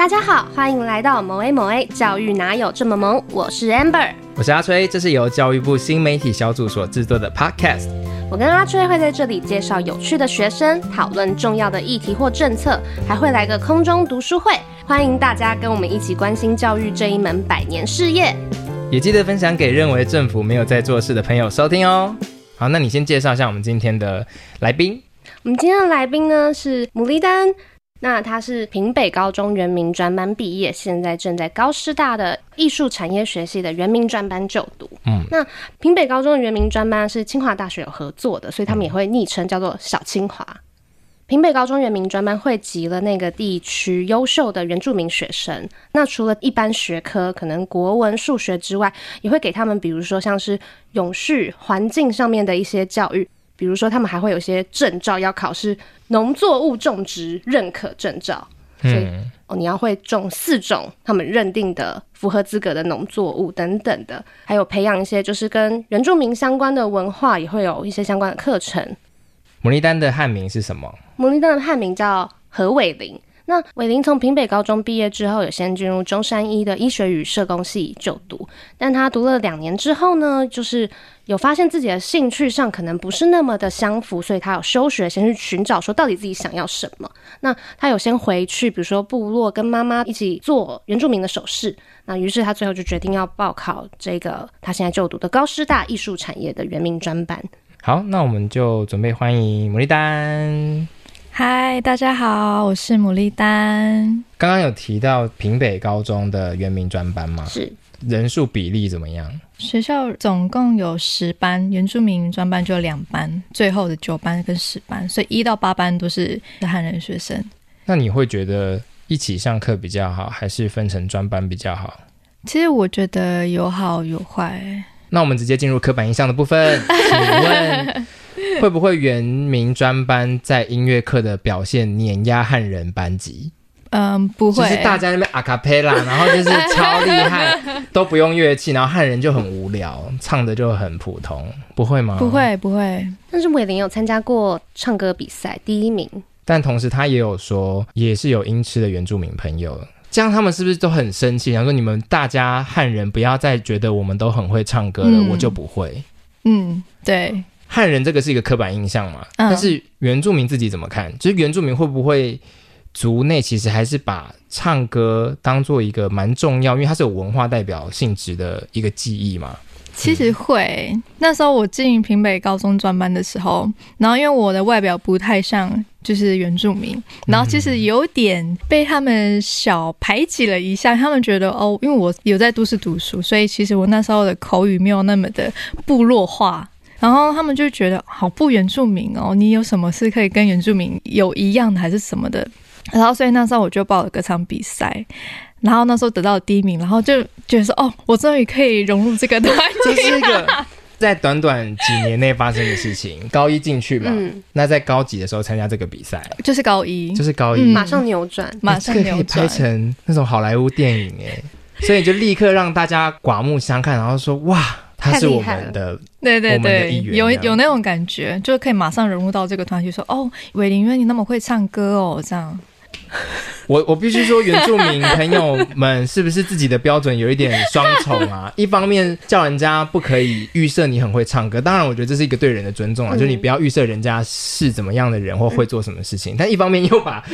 [0.00, 3.22] 大家好，欢迎来到某 A 某 A 教育哪有这么萌？
[3.32, 7.86] 我是 Amber，我是阿吹，这是由教育部新媒体小组所制作的 Podcast。
[8.30, 14.54] 我跟阿吹会在这里介绍有趣的学生，讨论重要的议题或政策，还会来个空中读书会，
[14.86, 18.34] 欢迎大家跟我们一起关心教育这一门百年事业。
[18.90, 22.16] 也记得分享给认为政府没有在做事的朋友收听哦。
[22.56, 24.26] 好，那你先介绍一下我们今天的
[24.60, 25.02] 来宾。
[25.42, 27.54] 我们今天的来宾呢是牡蛎丹。
[28.00, 34.90] 那他是平北高中原民专班毕业，现在正在高师大的艺术产业学系的原民专班就读。
[35.04, 35.46] 嗯，那
[35.78, 40.44] 平北高中的原民专班是清华大学有合作的，所以他们也会昵称叫做小清华。
[41.26, 45.68] 平北高中原民专班汇集了那个地区优秀的原住民学生。
[45.92, 50.58] 那除了一般学科，可能国文、数学之外，也会给他们，比如说像是
[50.92, 53.28] 永续环境上面的一些教育。
[53.60, 55.76] 比如说，他们还会有一些证照要考是，
[56.08, 58.48] 农作物种植认可证照，
[58.80, 59.06] 所以
[59.48, 68.82] 哦，你要会种四种他们认定的符合资格的农作物等等的，还有培养一些就是跟原住民相关的文化，也会有一些相关的课程。
[69.62, 70.90] 牡蛎丹的汉名是什么？
[71.18, 73.20] 牡蛎丹的汉名叫何伟玲。
[73.50, 78.48] 那伟林从屏北高中毕业之后，有先进入中山医的医学与社工系就读，
[78.78, 80.88] 但他读了两年之后呢，就是
[81.24, 87.10] 有发现自己的兴趣上可能不是那么的相符，所以他有休学，先去寻找说到底自己想要什么。
[87.40, 91.76] 那他有先回去，比如说部落跟妈妈一起做原住民的首饰。
[92.04, 97.42] 那于是他最后就决定要报考这个他现在就读的高师大艺术产业的原民专班。
[97.82, 100.99] 好，那我们就准备欢迎牡丹。
[101.32, 104.24] 嗨，大家好，我是牡蛎丹。
[104.36, 107.44] 刚刚有提到平北高中的原名专班吗？
[107.46, 107.72] 是。
[108.06, 109.30] 人数比例怎么样？
[109.58, 117.42] 学校总共有十班，原住民专班就两班，最后的九班跟十班，所以一到八班都是汉人学生。
[117.84, 122.00] 那你会觉得一起上课比较好，还是分成专班比较好？
[122.46, 124.82] 其实我觉得有好有坏。
[125.10, 128.06] 那我们直接进入刻板印象的部分，请问。
[128.60, 133.52] 会不会原名专班在音乐课的表现碾压汉人班级？
[133.90, 134.68] 嗯，不会。
[134.68, 137.58] 就是大家那边阿卡贝拉，然后就是超厉害，
[137.92, 142.16] 都不用乐器，然后汉人就很无聊，唱的就很普通，不会吗？
[142.16, 143.04] 不会，不会。
[143.32, 146.08] 但是伟林有参加过唱歌比赛，第一名。
[146.44, 151.52] 但同时他也有说，也是有音痴的原住民朋友，这样他们是不是都很生气？
[151.52, 156.00] 想说你们大家汉人不要再觉得我们都很会唱歌了，嗯、我就不会。
[156.44, 157.42] 嗯，对。
[157.72, 159.24] 汉人这个是一个刻板印象嘛？
[159.36, 161.16] 嗯、但是原住民自己怎么看？
[161.20, 162.38] 就是原住民会不会
[162.92, 169.56] 族内其实还是把唱歌当做一个蛮重要，因为它是有文化代表性质的一个记忆嘛？
[169.94, 170.90] 其实会。
[170.92, 180.96] 嗯、那时候我进平北高中专班的时候，然后因为我的外表不太像就是原住民，然后其实有点被他们小排挤了一下。
[180.96, 185.52] 他们觉得哦，因为我有在都市读书，所以其实我那时候的口语没有那么的
[185.86, 186.68] 部落化。
[187.00, 192.46] 然后他们就觉得好不原住民哦，你有什么是可以跟原住民有一样的还是什么的？
[192.92, 195.04] 然后所以那时候我就报了歌唱比赛，
[195.60, 199.74] 然后那时候得到了第一名，然后就觉得说哦，我终于可以融入这个团体。
[199.84, 200.46] 这是一个
[200.98, 203.26] 在短短几年内发生的事情。
[203.28, 206.22] 高一进去嘛，嗯、那在高几的时候参加这个比赛？
[206.44, 211.42] 就是高一，就是高一，嗯、马上扭转，马上扭转，可以拍成那种好莱坞电影哎，
[211.80, 214.62] 所以就立刻让大家刮目相看，然后说哇。
[215.00, 222.58] 他是我们的，对对对，有有那种感觉，就可以马上融入到这个团体，说哦，伟玲，因为你那么会唱歌哦，这样。
[223.66, 228.52] 我我必须说，原住民朋友们是不是自己的标准有一点双重啊？
[228.56, 237.24] 一方面叫人家不可以预设你很会唱歌，当然我觉得这是一个对人的尊重啊，嗯、就是你不要预设人家是怎么样的人或会做什么事情，嗯、但一方面又把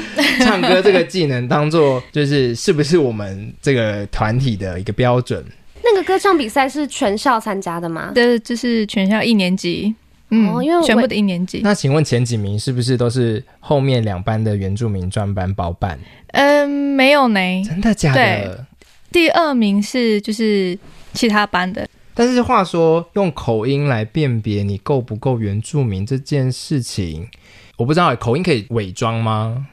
[0.40, 5.44] 唱歌这个技能当做就是是不是我们这个团体的一个标准。
[5.86, 8.10] 那个歌唱比赛是全校参加的吗？
[8.14, 9.94] 对，就是全校一年级，
[10.30, 11.60] 嗯，哦、因为全部的一年级。
[11.62, 15.98] 那请问前几名是不是都是后面两班的原住民专班包办？
[16.32, 17.40] 嗯，没有呢。
[17.64, 18.66] 真的假的？
[19.12, 20.76] 第二名是就是
[21.12, 21.88] 其他班的。
[22.14, 27.28] 但是话说，用口音来辨别你够不够原住民这件事情，
[27.76, 29.66] 我不知道口音可以伪装吗？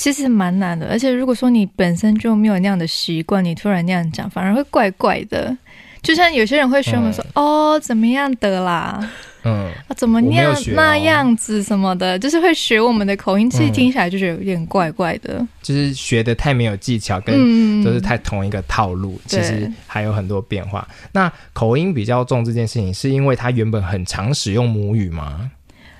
[0.00, 5.54] 其实蛮难的，而且如果说你本身就没有那样的习惯，你突然那样讲，反而会怪怪的。
[6.00, 8.98] 就像有些人会学我们说：“嗯、哦，怎么样的啦？
[9.44, 15.34] 嗯，啊、怎么那样、哦、那样子什么的，就是会学我们的口音，其实听起来就觉得有点怪怪的。
[15.40, 20.88] 嗯、就是学的太没有技巧，跟都是太同一个套路，嗯、其实还有很多变化。
[21.12, 25.50] 那口音比较重这件事情，是因为他原本很常使用母语吗？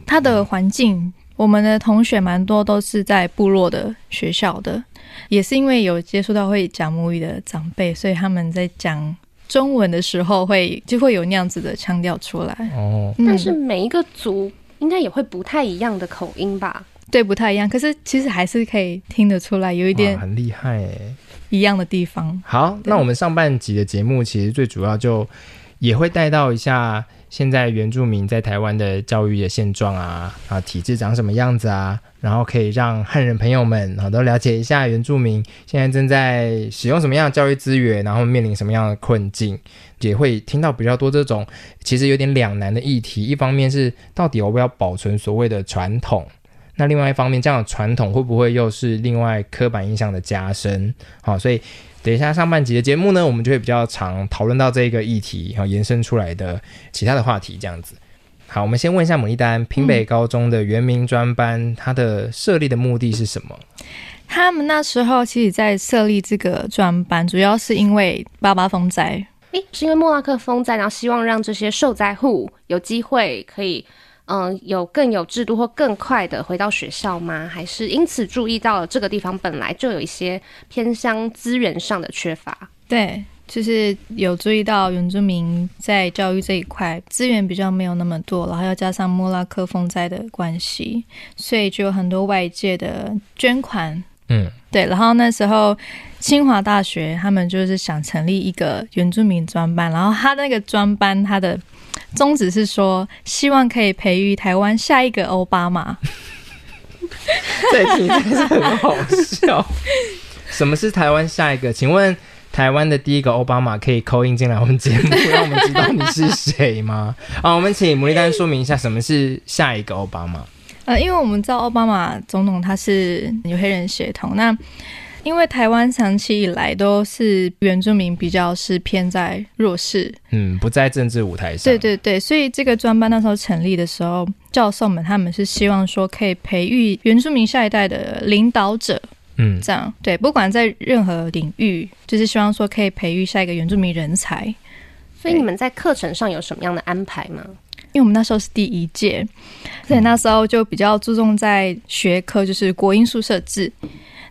[0.06, 1.12] 他的环境。
[1.40, 4.84] 我们的同学蛮多都是在部落的学校的，
[5.30, 9.16] 也是因为有接触到会讲母语的长辈，所以他们在讲
[9.48, 12.54] 中文的时候会就会有那样子的腔调出来。
[12.76, 16.84] 哦，但是每一个族应该也会不太一样的口音吧？
[17.10, 17.66] 对，不太一样。
[17.66, 20.98] 可是其实还是可以听得出来，有一点很厉害哎，
[21.48, 22.42] 一样的地方。
[22.44, 25.26] 好，那我们上半集的节目其实最主要就
[25.78, 27.02] 也会带到一下。
[27.30, 31.98] 现在原住民在台湾的教育的现状啊，啊，体制长什么样子啊？
[32.20, 39.58] 然后可以让汉人朋友们啊都了解一下原住民现在正在使用什么样的教育资源，然后面临什么样的困境，
[40.00, 41.46] 也会听到比较多这种
[41.82, 43.24] 其实有点两难的议题。
[43.24, 46.26] 一方面是到底要不要保存所谓的传统，
[46.74, 50.92] 那另外一方面这样的传统会不会又是另外刻板印象的加深？
[51.22, 51.60] 好，所以。
[52.02, 56.60] 等一下，上半集的节目呢，我们就会比较常讨论到这个议题，然后延伸出来的
[56.92, 57.94] 其他的话题，这样子。
[58.46, 63.58] 好，我们先问一下牡丽丹，平北高中的原名专班，嗯、它的设立的目的是什么？
[64.26, 69.26] 他们那时候其实，在设立这个专班，主要是因为八八风灾。
[69.52, 73.84] 诶，是因为莫拉克风灾，然后希望让这些受灾户有机会可以。
[74.32, 77.50] 嗯，有更有制度或更快的回到学校吗？
[77.52, 82.56] 还是因此注意到了这个地方本来就有一些偏乡资源上的缺乏？
[82.86, 91.04] 对，就是有注意到原住民在教育这一块资源比较没有那么多，然后要加上莫拉克风灾的关系，
[91.34, 94.00] 所以就有很多外界的捐款。
[94.28, 94.86] 嗯，对。
[94.86, 95.76] 然后那时候
[96.20, 101.58] 清华大学他们就是想成立一个原住民专班，然后他那个专班他的。
[102.14, 105.96] 宗旨是说，希望可以培育台湾下一个奥巴马。
[107.72, 109.64] 这听起来是很好笑。
[110.50, 111.72] 什么是台湾下一个？
[111.72, 112.16] 请问
[112.52, 117.14] 台湾的第一个奥巴马可以 call in 进来我们节目，让我们知道你是谁吗？
[117.42, 120.44] 啊，我们请牡蛎丹说明一下什么是下一个奥巴马。
[120.84, 124.56] 呃，因为我们知道奥巴马总统他是有黑人血统，那。
[125.22, 131.64] 因为台湾长期以来都是原住民比较是偏在弱势，嗯，不在政治舞台上。
[131.64, 139.00] 对对对，所以这个专班那时候成立的时候，教授们他们是希望说可以培育原住民下一代的领导者，
[139.36, 144.54] 嗯，这样对，不管在任何领域，就是希望说可以培育下一个原住民人才。
[145.20, 147.44] 所以你们在课程上有什么样的安排吗？
[147.92, 149.26] 因为我们那时候是第一届，
[149.86, 153.70] 所以那时候就比较注重在学科，就是国音数社自。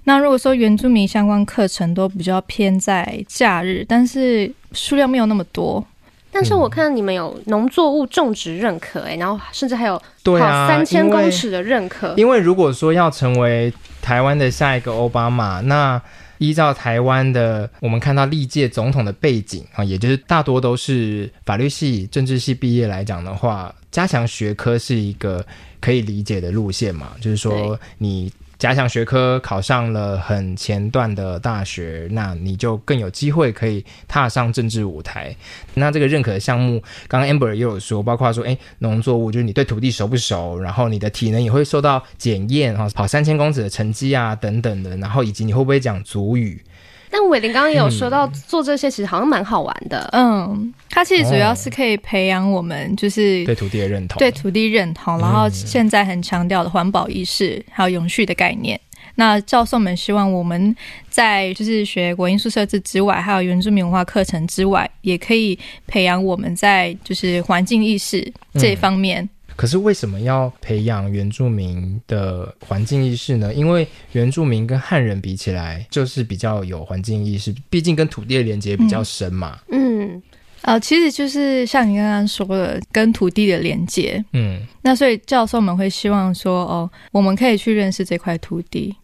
[0.09, 5.85] 那如果说原住民相关课程都比较偏在假日，但是数量没有那么多。
[6.31, 12.15] 但是我看你们有农作物种植认可、欸，哎，然后甚至还有跑三千公尺的认可。
[12.17, 13.71] 因为如果说要成为
[14.01, 16.01] 台湾的下一个奥巴马，那
[16.39, 25.45] 依照台湾的我们看到历届总统的背景啊，也就是大多都是法律系、政治系毕业来讲的话，加强学科是一个
[25.79, 28.33] 可以理解的路线嘛，就是说你。
[28.59, 35.33] 假想学科，考上了很前段的大学，那你就更有机会可以踏上政治舞台。
[35.75, 46.61] 那这个认可的项目，刚刚 Amber 也有说，包括说，诶，农作物就是你对土地熟不熟，然后你的体能也会受到检验哈，跑三千公尺的成绩啊等等的，然后以及你会不会讲足语。
[47.11, 50.07] 但伟玲刚刚也有说到，做这些其实好像蛮好玩的。
[50.13, 58.79] 嗯，它其实主要是可以培养我们，就是对土地的认同，对土地认同，然后现在很强调的环保意识，还有永续的概念。
[59.15, 60.73] 那教授们希望我们
[61.09, 69.27] 在就是学国英数社自之外，还有原住民文化课程之外，也可以培养我们在就是环境意识这一方面。
[69.59, 73.53] 可是为什么要培养原住民的环境意识呢？
[73.53, 79.59] 因为原住民跟汉人比起来，就是比较有环境意识，毕竟跟土地的连接比较深嘛。
[79.69, 80.23] 嗯，
[80.61, 84.23] 呃，其实就是像你刚刚说的，跟土地的连接。
[84.31, 88.95] 嗯，那所以教授们会希望说，哦，我们可以去认识这块土地。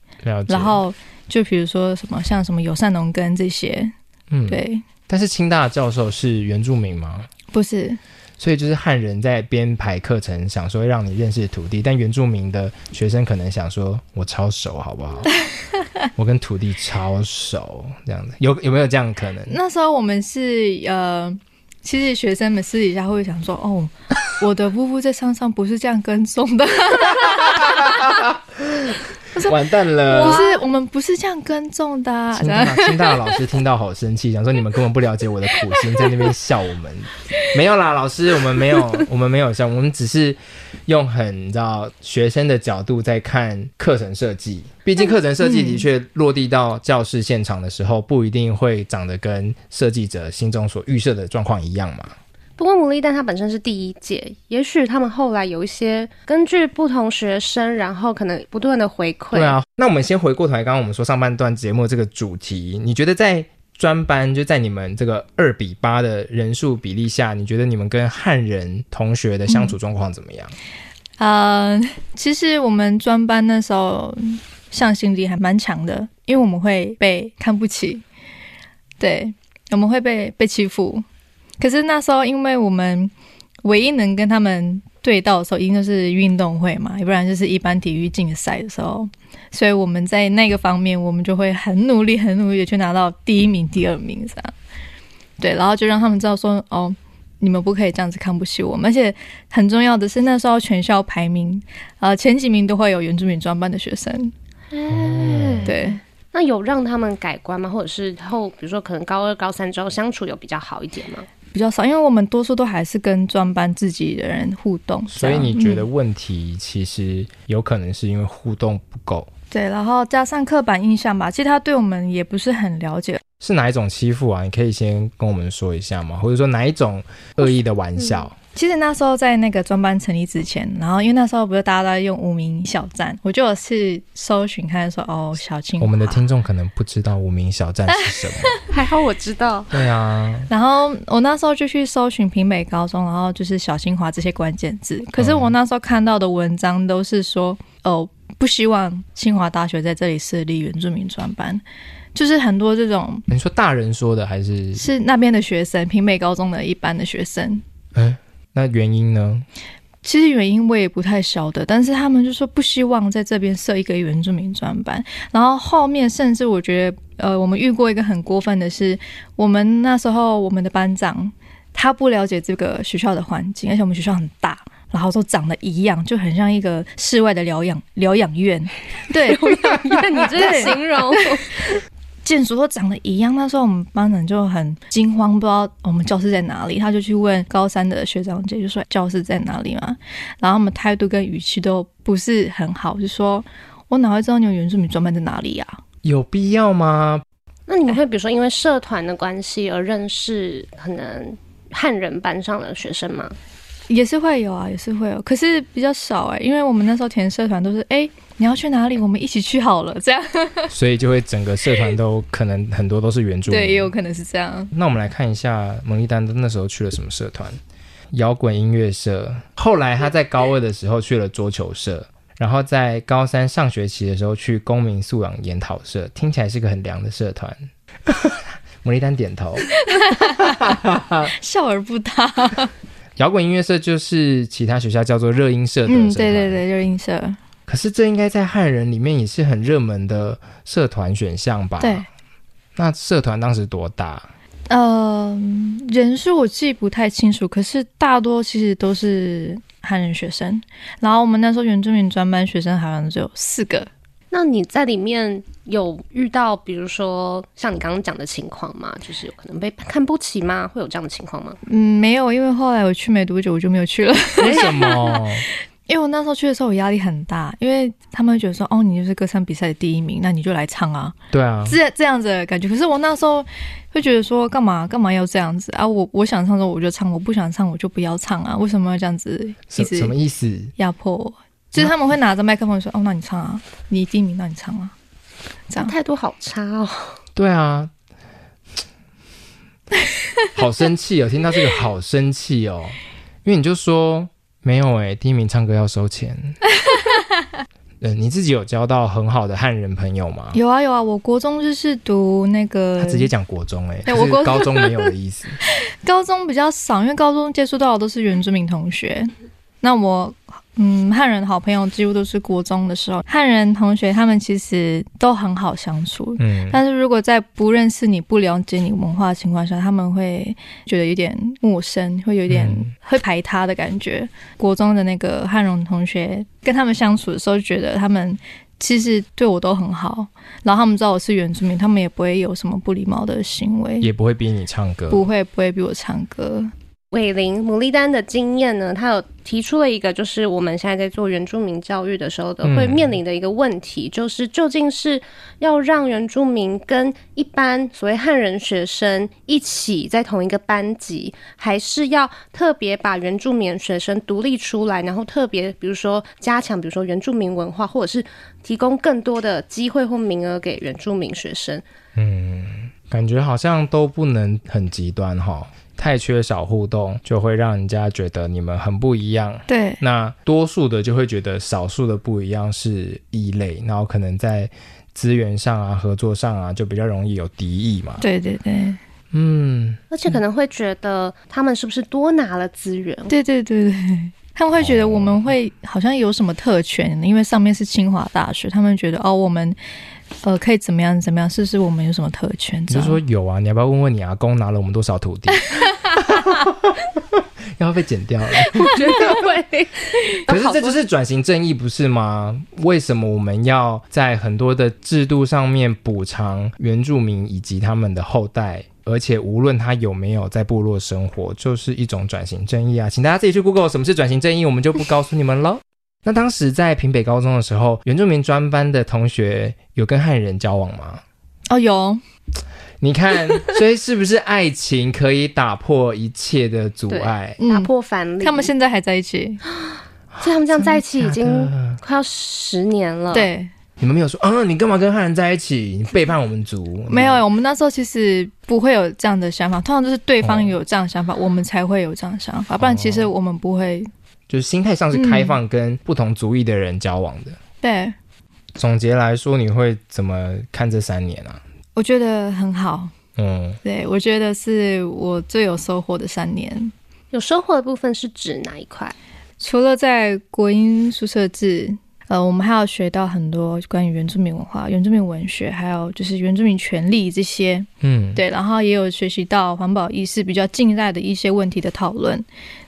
[0.47, 0.93] 然后
[1.27, 3.91] 就比如说什么，像什么友善农耕这些。
[4.29, 4.81] 嗯，对。
[5.05, 7.25] 但是清大教授是原住民吗？
[7.51, 7.95] 不是。
[8.37, 15.21] 所以就是汉人在编排课程，想说让你认识土地，但原住民的学生可能想说，我超熟，好不好？
[16.15, 19.43] 我跟土地超熟，这样子有有没有这样可能？
[19.51, 21.35] 那时候我们是呃，
[21.81, 23.87] 其实学生们私底下会想说，哦，
[24.41, 26.65] 我的夫妇在山上不是这样耕种的。
[29.49, 30.25] 完蛋了！
[30.25, 32.33] 不是，我们不是这样耕种的、啊。
[32.33, 36.91] 清大，清大老师听到好生气， 想说你们根本不了解我的苦心，在那边笑我们。
[37.57, 40.35] 没有啦，老师，我们没有， 我们没有笑，我们只是
[40.85, 44.63] 用很你知道学生的角度在看课程设计。
[44.83, 52.05] 毕竟课程设计的确落地到教室现场的时候，不一定会长得跟设计者心中所预设的状况一样嘛。
[52.55, 59.31] 不过牡蛎蛋它本身是第一届，也许他们后来有一些根据不同学生，然后可能不断的回馈。
[59.37, 63.43] 对啊，那我们先回过头来，刚刚我们说上半段节目这个主题，你觉得在
[63.77, 70.47] 专班就在你们这个二比八的人数比例下，你觉得你们跟汉人同学的相处状况怎么样？
[71.17, 74.17] 嗯、呃，其实我们专班那时候
[74.71, 78.01] 向心力还蛮强的，因为我们会被看不起，
[78.97, 79.33] 对，
[79.71, 81.03] 我们会被被欺负。
[81.59, 83.09] 可是那时候，因为我们
[83.63, 89.07] 唯一能跟他们对到的时候，一定就是运动会嘛，要不然就是一般体育竞赛的时候，
[89.51, 94.53] 所以我们在那个方面，我们就会很努力、很努力的去拿到第一名、第二名，这样。
[95.39, 96.93] 对，然后就让他们知道说，哦，
[97.39, 98.89] 你们不可以这样子看不起我们。
[98.89, 99.13] 而且
[99.49, 101.61] 很重要的是，那时候全校排名，
[101.99, 104.31] 呃，前几名都会有原住民专班的学生。
[104.71, 105.93] 嗯，对。
[106.31, 107.69] 那有让他们改观吗？
[107.69, 111.19] 或者是后，比如说可能高二、高三之后相处有比较好一点吗？
[111.55, 119.25] 比较少，因为我们多数都还是跟专班自己的人互动，所以你觉得问题其实有可能是因为互动不够。
[119.29, 123.17] 嗯，对，然后加上刻板印象吧，其实他对我们也不是很了解。
[123.39, 124.43] 是哪一种欺负啊？
[124.43, 126.17] 你可以先跟我们说一下吗？
[126.17, 127.01] 或者说哪一种
[127.37, 128.29] 恶意的玩笑？
[128.29, 135.85] 嗯其实那时候在那个专班成立之前，然后因为那时候不是大家都在用无名小站，我就有去搜寻看说哦，小清华。
[135.85, 138.33] 我们的听众可能不知道无名小站是什么，
[138.73, 139.63] 还好我知道。
[139.69, 140.33] 对啊。
[140.49, 145.03] 然后我那时候就去搜寻平北高中，然后就是小清华这些关键字。
[145.11, 148.07] 可是我那时候看到的文章都是说哦，
[148.37, 151.59] 不希望清华大学在这里设立原住民专班，
[152.13, 153.21] 就是很多这种。
[153.25, 154.73] 你说大人说的还是？
[154.73, 157.61] 是那边的学生，平美高中的一般的学生。
[157.95, 158.15] 嗯。
[158.55, 159.41] 那原因呢？
[160.01, 165.03] 其实原因我也不太晓得，但是他们就说不希望在这边设一个原住民专班。
[165.31, 168.97] 然后后面甚至我觉得，呃，我们遇过一个很过分的是，
[169.35, 171.31] 我们那时候我们的班长
[171.73, 174.55] 他不了解这个学校的环境，而且我们学校很大，
[174.91, 178.63] 然后都长得一样，就很像一个室外的疗养疗养院。
[179.11, 181.11] 对，疗养院，你这个形容。
[182.25, 189.95] 建筑都长得一样，那时候我们班长就很惊慌，不知道我们教室在哪里，他就去问高三的学长姐，就说教室在哪里嘛。
[190.39, 193.43] 然后我们态度跟语气都不是很好，就说
[193.87, 195.65] 我哪会知道你有原住民专班在哪里呀？
[196.01, 197.21] 有必要吗？
[197.67, 201.37] 那你们会比如说因为社团的关系而认识可能
[201.71, 203.29] 汉人班上的学生吗？
[203.87, 207.97] 也是会有啊，也是会有，可是比较少哎、欸，因为我们那时候填社团都是哎。
[207.99, 208.97] 欸你要去哪里？
[208.97, 210.21] 我们一起去好了，这样。
[210.69, 213.57] 所以就会整个社团都可能很多都是原住民。
[213.57, 214.67] 对，也有可能是这样。
[214.71, 217.49] 那我们来看一下蒙丽丹那时候去了什么社团？
[218.11, 219.33] 摇滚音乐社。
[219.55, 222.05] 后来他在高二的时候去了桌球社，
[222.37, 226.05] 然后在高三上学期的时候去公民素养研讨社。
[226.09, 227.55] 听起来是个很凉的社团。
[228.83, 229.55] 蒙丽丹点头，
[231.39, 232.11] 笑而不答。
[233.17, 235.93] 摇滚音乐社就是其他学校叫做热音社的。
[235.93, 237.21] 嗯，对对对，热音社。
[237.65, 241.79] 可是这应该在汉人里面也是很热门的社团选项吧？
[241.79, 241.97] 对。
[242.75, 244.21] 那社团当时多大？
[244.67, 245.39] 呃，
[245.89, 250.61] 人数我记不太清楚，可是大多其实都是汉人学生。
[250.99, 253.87] 然后我们那时候原住民专班学生好像只有四个。
[254.35, 258.93] 那你在里面有遇到，比如说像你刚刚讲的情况吗？
[258.99, 260.67] 就是有可能被看不起吗？
[260.67, 261.55] 会有这样的情况吗？
[261.67, 264.13] 嗯，没有，因为后来我去没多久，我就没有去了。
[264.39, 265.25] 为什么？
[265.87, 271.13] 因为我那时候去的时候，我压力很大，因为他们会觉得说，哦，你就是歌唱比赛的第一名，那你就来唱啊。
[271.31, 272.67] 对啊，这这样子的感觉。
[272.67, 273.41] 可是我那时候
[273.91, 275.87] 会觉得说，干嘛干嘛要这样子啊？
[275.87, 278.57] 我我想唱的时候我就唱，我不想唱我就不要唱啊。
[278.57, 279.53] 为什么要这样子？
[279.69, 280.59] 什什么意思？
[280.75, 281.33] 压迫我？
[281.75, 284.89] 就是他们会拿着麦克风说，哦，那你唱啊，你第一名，那你唱啊。
[285.69, 286.87] 这样态度好差哦。
[287.33, 287.89] 对啊，
[290.55, 291.29] 好生气哦！
[291.29, 292.83] 听到这个好生气哦，
[293.43, 294.27] 因为你就说。
[294.67, 296.35] 没有哎、欸，第一名唱歌要收钱。
[297.99, 300.49] 嗯， 你自己有交到很好的汉人朋友吗？
[300.55, 305.45] 有啊有啊，我国中就是读那个，他直接讲国中哎、欸，我国高中没有的意思。
[306.03, 309.23] 高中比较少，因为高中接触到的都是原住民同学。
[309.81, 310.33] 那我。
[310.77, 316.35] 嗯，汉人好朋友几乎都是国中的时候，汉人同学他们其实都很好相处。
[316.39, 320.55] 嗯，但是如果在不认识你、不了解你文化的情况下，他们会
[320.85, 324.19] 觉得有点陌生，会有点会排他的感觉。
[324.21, 328.37] 嗯、国中的那个汉人同学跟他们相处的时候，就觉得他们
[328.79, 330.27] 其实对我都很好，
[330.63, 336.63] 然后他们知道我是原住民，他们也不会有什么不礼貌的行为，也不会逼你唱歌，不会不会逼我唱歌。
[337.11, 345.21] 伟林牡蛎丹的经验呢，他有提出了一个，就是我们现在在做原住民教育的时候的会面临的一个问题，嗯、就是究竟是
[345.59, 358.25] 要让原住民跟一般所谓汉人学生一起在同一个班级，还是要特别把原住民学生独立出来，然后特别比如说加强，比如说原住民文化，或者是
[358.61, 361.81] 提供更多的机会或名额给原住民学生。
[362.17, 365.65] 嗯，感觉好像都不能很极端哈。
[365.97, 369.57] 太缺少互动，就会让人家觉得你们很不一样。
[369.65, 374.69] 对，那多数的就会觉得少数的不一样是异类，然后可能在
[375.13, 378.17] 资源上啊、合作上啊，就比较容易有敌意嘛。
[378.21, 378.93] 对对对，
[379.31, 383.17] 嗯，而且可能会觉得他们是不是多拿了资源？
[383.27, 383.95] 对对对对，
[384.53, 389.75] 他们会觉得我们会好像有什么特权，哦、因为上面是清华大学，他们觉得哦，我们。
[390.43, 391.19] 呃，可以怎么样？
[391.19, 391.49] 怎么样？
[391.49, 392.81] 是不是我们有什么特权？
[392.81, 395.51] 你就说有啊，你要不要问问你阿公拿了我们多少土地？
[397.79, 399.87] 要被剪掉了， 我觉得会。
[400.47, 402.55] 可是这就是转型正义，不是吗？
[402.83, 408.83] 为什么我们要在很多的制度上面补偿原住民以及他们的后代？
[409.03, 413.09] 而且无论他有没有在部落生活，就是一种转型正义啊！
[413.09, 415.77] 请大家自己去 Google 什么是转型正义，我们就不告诉你们了。
[416.25, 421.19] 那当时在平北高中的时候，原住民专班的同学有跟汉人交往吗？
[421.69, 422.17] 哦，有。
[422.99, 428.43] 你看， 所以是不是爱情可以打破一切的阻碍，打破藩篱？
[428.43, 429.55] 他们现在还在一起，
[430.41, 431.45] 所以他们这样在一起已经
[432.01, 433.31] 快要十年了。
[433.33, 433.67] 对，
[433.99, 435.97] 你们没有说，嗯，你干嘛跟汉人在一起？
[435.99, 437.05] 你背叛我们族？
[437.09, 444.03] 没有，我们那时候其实不会有这样的想法，通常就是对方有这样的想法，哦、我们才会有这样的想法，不然其实我们不会。
[444.47, 447.51] 就是心态上是开放，跟不同族裔的人交往的。
[447.51, 448.13] 嗯、对，
[448.73, 451.61] 总结来说，你会怎么看这三年啊？
[451.93, 453.07] 我觉得很好。
[453.37, 456.91] 嗯，对，我觉得是我最有收获的三年。
[457.31, 459.13] 有收获的部分是指哪一块？
[459.59, 461.97] 除了在国英宿舍制。
[462.27, 472.43] 呃，我们还要学到很多关于原住民文化、原住民文学，还有就是原住民权利这些，嗯，对，然后也有学习到环保意识比较近代的一些问题的讨论，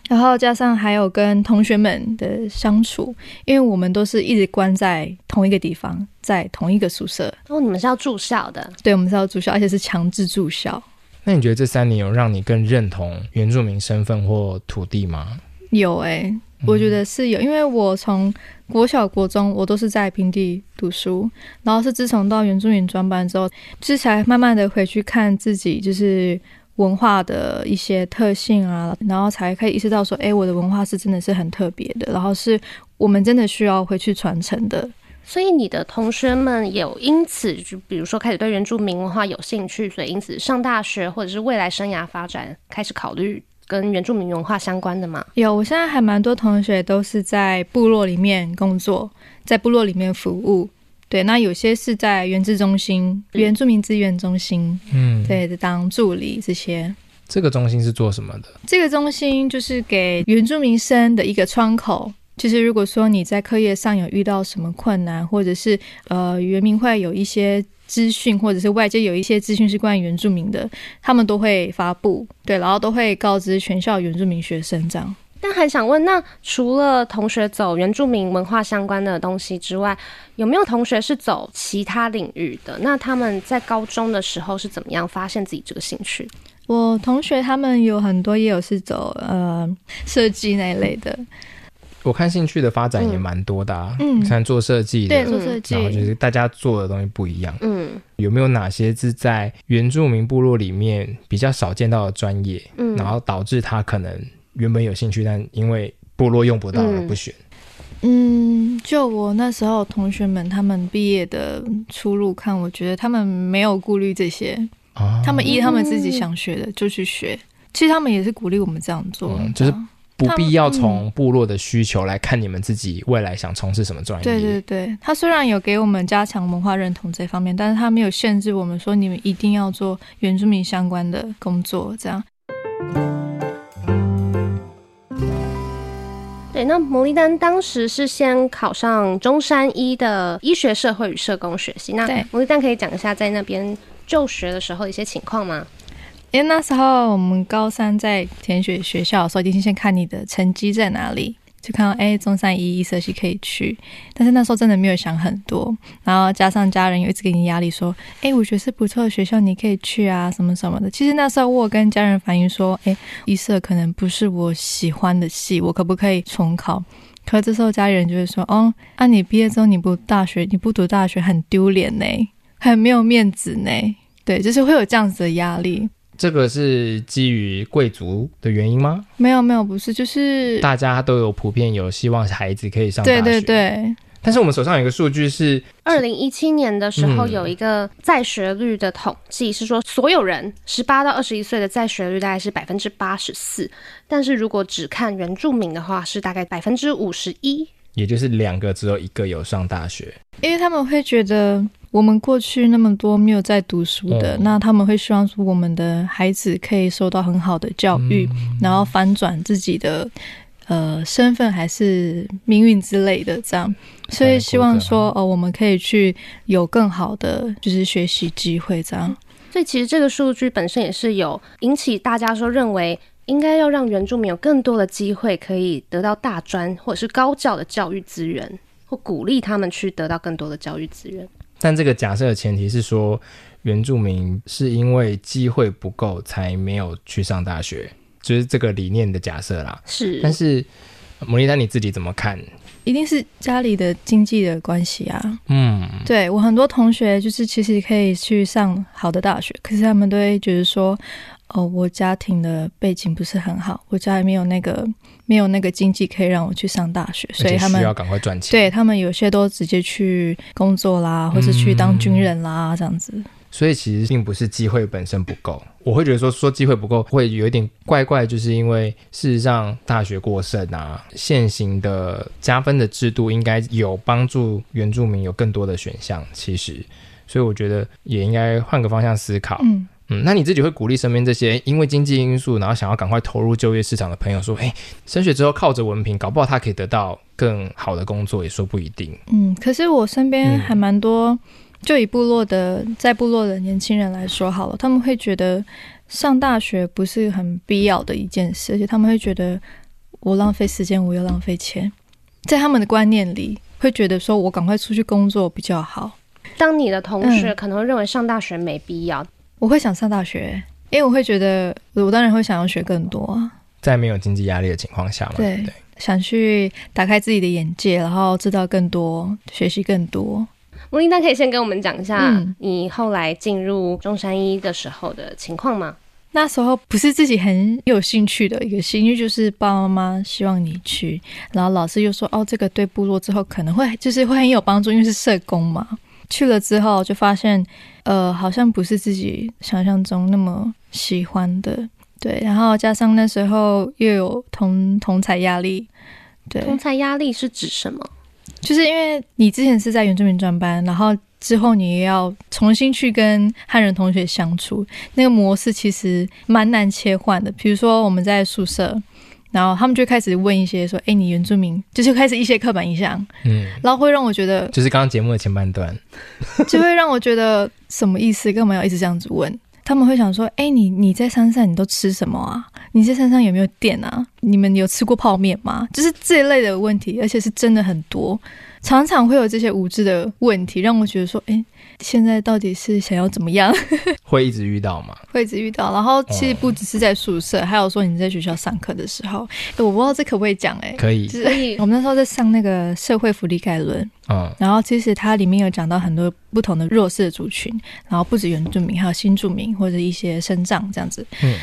[0.08, 3.14] 然后加上还有跟同学们的相处，
[3.46, 7.34] 因为我们都是一直关在同一个地方，在同一个宿舍。
[7.50, 8.72] 哦，你们是要住校的？
[8.82, 10.82] 对，我们是要住校，而且是强制住校。
[11.24, 15.38] 那你觉得这三年有让你更认同原住民身份或土地吗？
[15.72, 16.36] 有诶、欸。
[16.66, 18.34] 我觉得是有，因为我从
[18.68, 21.30] 国小、国中我都是在平地读书，
[21.62, 23.48] 然后是自从到原住民专班之后，
[23.80, 26.40] 就是才慢慢的回去看自己就是
[26.78, 32.60] 文化的一些特性啊，然后才可以意识到说，哎，我的文化是真的是很特别的，然后是
[32.98, 34.90] 我们真的需要回去传承的。
[35.24, 43.44] 所以你的同学们有因此就比如说开始对原住民文化有兴趣，所以因此上大学或者是未来生涯发展开始考虑。
[43.70, 45.22] 跟原住民文化相关的吗？
[45.34, 49.12] 有，我现在还蛮多同学都是在部落里面工作，
[49.44, 50.70] 在部落里面服务。
[51.10, 56.94] 对，那有些是在原资中心、原住民资源中心，嗯，对，当助理这些。
[57.28, 58.48] 这个中心是做什么的？
[58.66, 62.12] 这个中心就是给原住民生的一个窗口。
[62.38, 70.70] 就是，如果说你在课业上有遇到什么困难，或者是呃，原民会有一些资讯，或者是外界有一些资讯是关于原住民的，
[71.02, 75.16] 他们都会发布，对，然后都会告知全校原住民学生这样。
[75.40, 79.98] 但还想问，那除了同学走原住民文化相关的东西之外，
[80.36, 82.78] 有没有同学是走其他领域的？
[82.80, 86.28] 那他们在高中的时候是怎么样发现自己这个兴趣？
[86.68, 89.68] 我同学他们有很多也有是走呃
[90.06, 91.18] 设计那一类的。
[92.04, 104.10] 我看兴趣的发展也蛮多的啊，嗯，像做设计的，对，做设计，然后就是大家做的东西不一样，嗯，有没有哪些是在原住民部落里面比较少见到的专业，嗯，然后导致他可能
[104.58, 107.34] 原本有兴趣，但因为部落用不到而不选，
[108.02, 114.58] 嗯，就我那时候同学们他们毕业的出路看，我觉得他们没有顾虑这些，
[114.94, 117.40] 啊，他们依他们自己想学的就去学，
[117.74, 119.74] 其实他们也是鼓励我们这样做，嗯，就是。
[120.20, 124.24] 不必要从部落的需求来看你们自己未来想从事什么专业。
[124.24, 131.96] 对对对，他虽然有给我们加强文化认同这方面，但是他没有限制我们说你们一定要做原住民相关的工作。
[132.00, 132.24] 这样。
[136.58, 141.94] 对，那摩利丹当时是先考上中山医的医学社会与社工学系。
[141.94, 145.68] 那摩利丹可以讲一下在那边就学的时候一些情况吗？
[146.32, 151.38] 因为那时候我们高三在填选学校的时候，一定先看你的成绩在哪里。
[151.68, 153.78] 就看到哎，中山医医社系可以去，
[154.14, 160.90] 但是那时候真的没有想很多，然后加上家人有一直给你压力，说，哎，我觉得是不错的学校，你可以去啊，什么什么的。
[160.90, 166.82] 其实那时候我跟家人反映说，哎，医社可能不是我喜欢的系，我可不可以重考？
[167.26, 172.06] 可这时候家里人就会说，哦，啊，你毕业之后你不大学，你不读大学很丢脸呢，
[172.58, 173.70] 很没有面子呢。
[174.24, 175.90] 对，就是会有这样子的压力。
[176.18, 179.06] 这个是基于贵族的原因吗？
[179.18, 183.22] 没有没有，不是，就是大家都有普遍有希望孩子可以上大学。
[183.22, 183.96] 对对对。
[184.20, 193.70] 但是我们手上有一个数据是，二零一七年的时候有一个在学率的统计，是说所有人十八到二十一岁的在学率大概是百分之八十四，
[194.06, 201.66] 但是如果只看原住民的话，是大概百分之五十一，也就是两个只有一个有上大学，因为他们会觉得。
[201.92, 210.08] 我们过去那么多没有在读书的，嗯、那他们会希望说我们的孩子可以受到很好的教育，嗯、然后反转自己的
[210.68, 213.74] 呃身份还是命运之类的这样，
[214.10, 219.16] 所以希望说哦，我们可以去有更好的就是学习机会这样。
[219.50, 231.28] 所以其实这个数据本身也是有引起大家说认为应该要让原住民有更多的机会可以得到大专或者是高教的教育资源，或鼓励他们去得到更多的教育资源。
[231.60, 233.20] 但这个假设的前提是说，
[233.64, 237.90] 原住民是因为机会不够才没有去上大学，
[238.22, 239.82] 就是这个理念的假设啦。
[239.86, 240.64] 是，但是
[241.20, 242.40] 摩丽丹你自己怎么看？
[242.84, 245.40] 一定是家里的经济的关系啊。
[245.48, 250.98] 嗯，对，我很多同学就是其实可以去上好的大学，可是他们都会觉得说，
[251.50, 254.88] 哦，我家庭的背景不是很好，我家里没有那个。
[255.30, 258.50] 没有那个经济可以让我去上大学，所以他们需要赶快赚钱。
[258.50, 263.14] 对，他们有些都直接去工作啦，或是去当军人啦，嗯、这样子。
[263.52, 276.26] 所以其实并不是机会本身不够，我会觉得说说机会不够会有一点怪怪，就是因为事实上大学过剩啊，现行的加分的制度应该有帮助原住民有更多的选项。
[276.32, 276.82] 其实，
[277.28, 279.60] 所以我觉得也应该换个方向思考。
[279.62, 279.86] 嗯。
[280.10, 284.74] 嗯，那你自己会鼓励身边这些因为经济因素，然后想要赶快投入就业市场的朋友说：“哎，
[285.06, 291.40] 升学之后靠着文凭，搞不好他可以得到更好的工作，也说不一定。”嗯，可是我身边还蛮多，嗯、
[291.82, 295.62] 就以部落的在部落的年轻人来说好了，他们会觉得
[296.08, 299.60] 上大学不是很必要的一件事，而且他们会觉得
[300.22, 301.92] 我浪费时间，我又浪费钱，
[302.44, 306.12] 在他们的观念里会觉得说我赶快出去工作比较好。
[306.58, 309.22] 当你的同事可能会认为上大学没必要。
[309.22, 309.28] 嗯
[309.60, 320.48] 我会想上大学，因为我会觉得，我当然会想要学更多啊，在没有经济压力的情况下嘛，对，对，想去打开自己的眼界，然后知道更多，学习更多。
[320.92, 325.90] 牡丽丹可以先跟我们讲一下你后来进入中山一的时候的情况吗？
[325.90, 326.02] 嗯、
[326.34, 331.20] 那时候不是自己很有兴趣的一个兴趣，就是爸爸妈妈希望你去，
[331.52, 335.86] 然后老师又说，哦，这个对部落之后可能会就是会很有帮助，因为是社工嘛。
[336.30, 337.66] 去了之后就发现，
[338.04, 341.88] 呃，好像不是自己想象中那么喜欢的，
[342.20, 342.40] 对。
[342.44, 345.88] 然后加上那时候又有同同才压力，
[346.50, 346.62] 对。
[346.64, 348.10] 同才压力是指什么？
[348.62, 357.52] 就是因为你之前是在原住民专班，然后之后你也要重新去跟汉人同学相处，那个模式其实蛮难切换的。
[357.54, 359.02] 比如说我们在宿舍。
[359.52, 365.96] 然后他们就开始问一些说：“哎，你原住民？”就是开始一些刻板印象，嗯，然后会让我觉得，就是刚刚节目的前半段，
[366.68, 368.52] 就会让我觉得什么意思？
[368.52, 369.60] 干嘛要一直这样子问？
[369.84, 372.68] 他们会想说：“哎，你你在山上你都吃什么啊？
[372.92, 374.28] 你在山上有没有电啊？
[374.42, 378.38] 你们有吃过泡面吗？”就是这一类的问题，而且是真的很多，
[378.82, 381.64] 常常会有这些无知的问题，让我觉得说：“哎。”
[382.00, 383.74] 现在到底是想要怎么样？
[384.22, 385.18] 会一直遇到吗？
[385.34, 385.92] 会一直遇到。
[385.92, 390.96] 然后其实不只是在宿舍，嗯、还有说你在学校上课的时候，我不知道这可不可以讲哎、欸。
[390.96, 391.26] 可以。
[391.26, 391.48] 就是
[391.80, 397.74] 我们那时候在上那个社会福利概论，嗯，然后其实它里面有讲到很多不同的弱势族群，
[398.08, 401.26] 然后不止原住民，还有新住民或者一些生障这样子。
[401.42, 401.56] 嗯。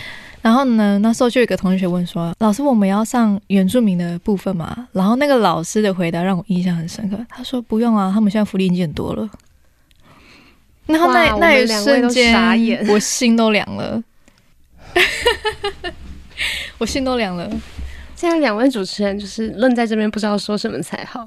[0.44, 9.26] 然后呢，那时候就有一个同学问说：“老师，我们要上原住民的部分吗？”然后那个老师的回答让我印象很深刻，他说：“不用啊，他们现在福利已经很多了。”
[10.84, 14.02] 然后那那一瞬间，我心都凉了，
[16.76, 17.48] 我心都凉了。
[18.14, 21.26] 现在两位主持人就是愣在这边，不知道说什么才好。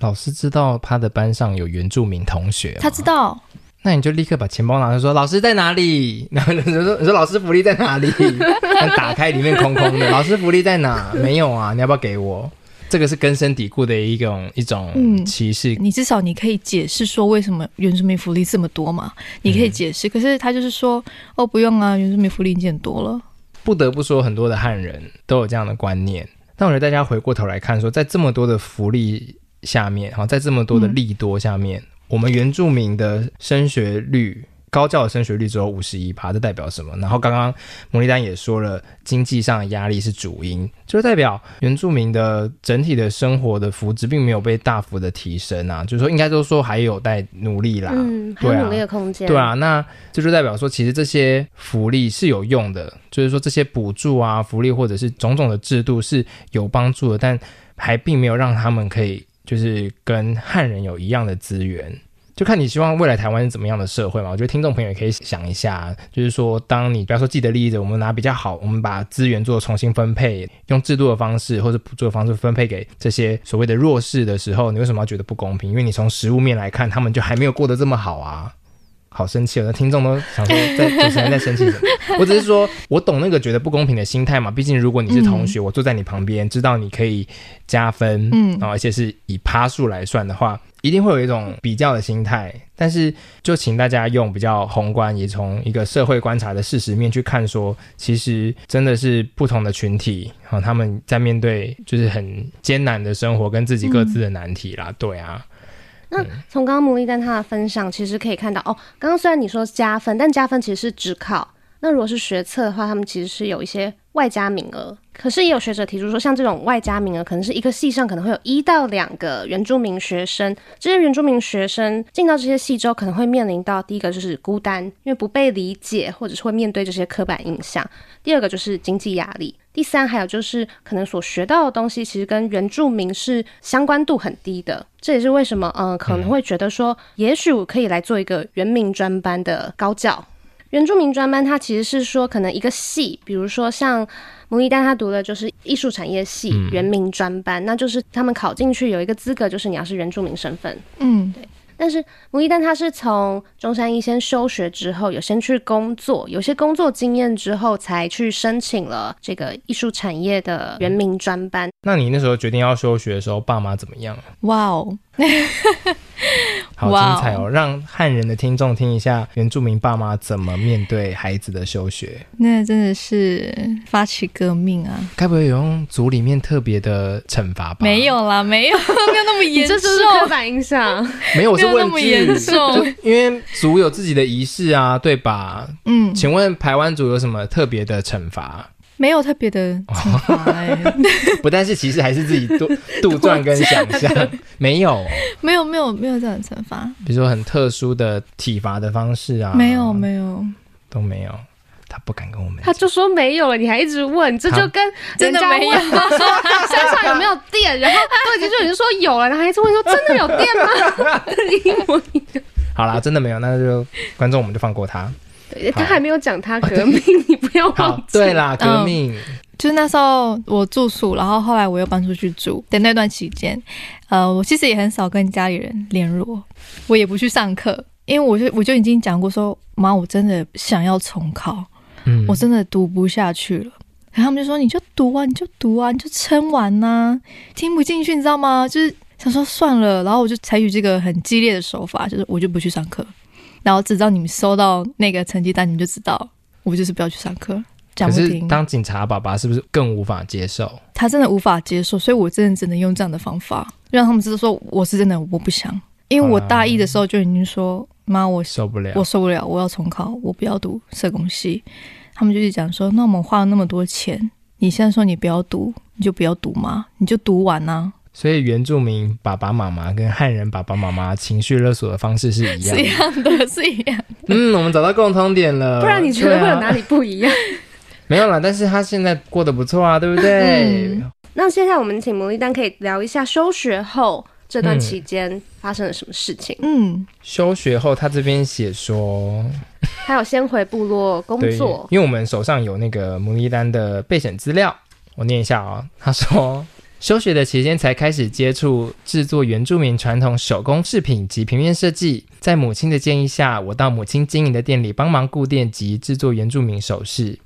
[0.00, 3.38] 老师知道他的班上有原住民同学，他知道。
[3.82, 6.26] 那你就立刻把钱包拿出，说老师在哪里？
[6.32, 8.10] 然后你说你说老师福利在哪里？
[8.96, 11.12] 打开里面空空的，老师福利在哪？
[11.16, 12.50] 没有啊，你要不要给我？
[12.90, 15.74] 这个是根深蒂固的一种一种歧视。
[15.74, 19.12] 嗯，你至少你可以解释说为什么原住民福利这么多嘛？
[19.42, 23.20] 你可以解释，嗯、可是他就是说哦，不用啊，原住民福利已经很多了。
[23.62, 26.26] 不得不说，很多的汉人都有这样的观念。
[26.56, 34.44] 但我觉得大家回过头来看说，在这么多的福利下面，哈，在这么多的利多下面，嗯、我们原住民的升学率。
[34.70, 36.94] 高教的升学率只有五十一趴，这代表什么？
[36.98, 37.52] 然后刚刚
[37.90, 57.40] 摩利丹也说了，经济上的压力是主因，就代表原住民的整体的生活的福祉并没有被大幅的提升啊，就是说应该都说还有待努力啦，嗯，还有努力的空间，对啊，那这就代表说其实这些福利是有用的，就是说这些补助啊、福利或者是种种的制度是有帮助的，但
[57.74, 61.90] 还并没有让他们可以就是跟汉人有一样的资源。
[62.36, 64.28] 就看你希望未来台湾是怎么样的社会嘛？
[64.30, 75.70] 我觉得听众朋友也可以想一下，就是说，当你不要说既得利益者，我们拿比较好，我们把资源做重新分配，用制度的方式或者补助的方式分配给这些所谓的弱势的时候，你为什么要觉得不公平？
[75.70, 78.54] 因为你从实物面来看，他们就还没有过得这么好啊。
[79.08, 79.64] 好生气哦！
[79.66, 82.18] 那听众都想说 在，主持人在生气什么？
[82.18, 84.50] 我只是说，我懂那个觉得不公平的心态嘛。
[84.50, 87.26] 毕竟，如果你是同学，嗯、我坐在你旁边，知道你可以
[87.66, 92.54] 加分，嗯，然后而且是以趴数来算的话，一定会有一种比较的心态。
[92.76, 104.90] 但是，就请大家用比较宏观，也从一个社会观察的事实面去看说，说其实真的是不同的群体啊，他们在面对就是很艰难的生活跟自己各自的难题啦。
[104.90, 105.44] 嗯、对啊。
[106.10, 111.46] 那从刚刚摩利丹他的分享，其实可以看到哦，刚刚虽然你说加分，但加分其实是只考。
[111.80, 114.96] 那如果是学测的话，他们其实是有一些外加名额。
[115.12, 120.54] 可是也有学者提出说，像这种外加名额，可能是一个系上可能会有一到两个原住民学生。
[120.80, 127.88] 这些原住民学生进到这些系之后，可能会面临到第一个就是孤单，因为不被理解，或者是会面对这些刻板印象。
[128.24, 129.54] 第二个就是经济压力。
[129.78, 134.84] 第三，还有就是可能所学到的东西，其实跟原住民是相关度很低的。
[135.00, 140.26] 这也是为什么，嗯、呃，可能会觉得说，也许我可以来做一个原民专班的高教。
[140.70, 144.04] 原住民专班，它其实是说，可能一个系，比如说像
[144.48, 151.48] 摩利丹他读的就是艺术产业系原民专班，那就是他们考进去有一个资格，就是你要是原住民身份，嗯，对。
[151.78, 161.70] 但是吴一丹他是从中山医先休学之后，有先去工作，有些工作经验之后，才去申请了这个艺术产业的人民专班。
[161.82, 164.18] 那你那时候决定要休学的时候，爸妈怎么样？
[164.40, 164.98] 哇哦！
[166.78, 167.48] 好精彩哦！Wow.
[167.48, 172.24] 让汉人的听众听一下原住民爸妈怎么面对孩子的休学。
[172.36, 173.52] 那真的是
[173.86, 174.94] 发起革命啊！
[175.16, 177.78] 该不会有用族里面特别的惩罚吧？
[177.80, 179.76] 没有啦，没有， 没有那么严重。
[179.76, 181.04] 这是刻板印象。
[181.34, 182.96] 没有，我是问句。
[183.02, 185.66] 因为族有自己的仪式啊，对吧？
[185.86, 188.70] 嗯，请问排湾族有什么特别的惩罚？
[188.98, 190.76] 没有特别的惩罚、欸，
[191.42, 192.66] 不但是其实还是自己杜
[193.00, 195.02] 杜撰跟想象，没有，
[195.40, 196.86] 没有，没有，没有这样的惩罚。
[197.06, 200.44] 比如说很特殊的体罚的方式啊，没有，没有，
[200.90, 201.30] 都没有。
[201.90, 205.98] 他不敢跟我们，他就说没有了，你还一直问，这就跟人家问说
[206.68, 211.24] 山上有没有电，然后都已经就已经说有了，然后还一直问说真的有电吗？
[211.64, 212.44] 一模一样。
[212.74, 213.86] 好啦，真的没有，那就
[214.18, 215.10] 观众我们就放过他。
[215.50, 218.18] 对，他还没有讲他革命，你不要忘记。
[218.18, 219.16] 对啦，革命、嗯、
[219.58, 223.60] 就是那时候我住宿，然后后来我又搬出去住的那段期间，
[224.08, 226.42] 呃，我其实也很少跟家里人联络，
[226.86, 231.64] 我也不去上课，因为我就我就已经讲过说，妈，我真的想要重考，
[232.04, 233.72] 嗯，我真的读不下去了。
[234.12, 237.20] 然后他们就说，你就读啊，你就读啊，你就撑完呐、啊，
[237.54, 238.66] 听不进去，你知道吗？
[238.66, 243.06] 就是想说算了，然后我就采取这个很激烈的手法，就是我就不去上课。
[243.68, 246.26] 然后直到你们收到那个成绩单，你们就知道
[246.62, 247.62] 我就是不要去上课。
[247.94, 248.48] 讲不听。
[248.48, 250.80] 当警察爸爸是不是更无法接受？
[250.94, 255.78] 他真的无法接受，所以我真的只能用这样的方法让他们知道说我是真的我不想。
[256.08, 261.62] 因为我大一的时候就已经说妈，我受不了，我受不了，我要重考，我不要读社工系。
[262.14, 266.86] 他们就是讲说，那我们花了那么多钱，你现在说你不要读，你就不要读吗？
[266.96, 267.92] 你就读完呢？
[268.20, 274.34] 所以原住民爸爸妈妈跟汉人爸爸妈妈情绪勒索的方式是一样的，是一样的，是一样的。
[274.34, 275.80] 嗯，我们找到共通点了。
[275.80, 277.32] 不然你觉得会有哪里不一样？
[278.08, 280.88] 没有啦，但是他现在过得不错啊，对不对？
[280.96, 286.56] 嗯、那现在我们请摩利丹可以聊一下休学后这段期间发生了什么事情。
[286.62, 289.44] 嗯，休学后他这边写说，
[290.04, 294.76] 他有先回部落工作，因为我们手上有那个摩利丹的备审资料，
[295.14, 295.86] 我念一下啊、哦。
[296.00, 296.66] 他说。
[297.00, 307.38] 休学的期间才开始接触制作原住民传统手工饰品及平面设计，在母亲的建议下，我到母亲经营的店里帮忙顾店及制作原住民首饰。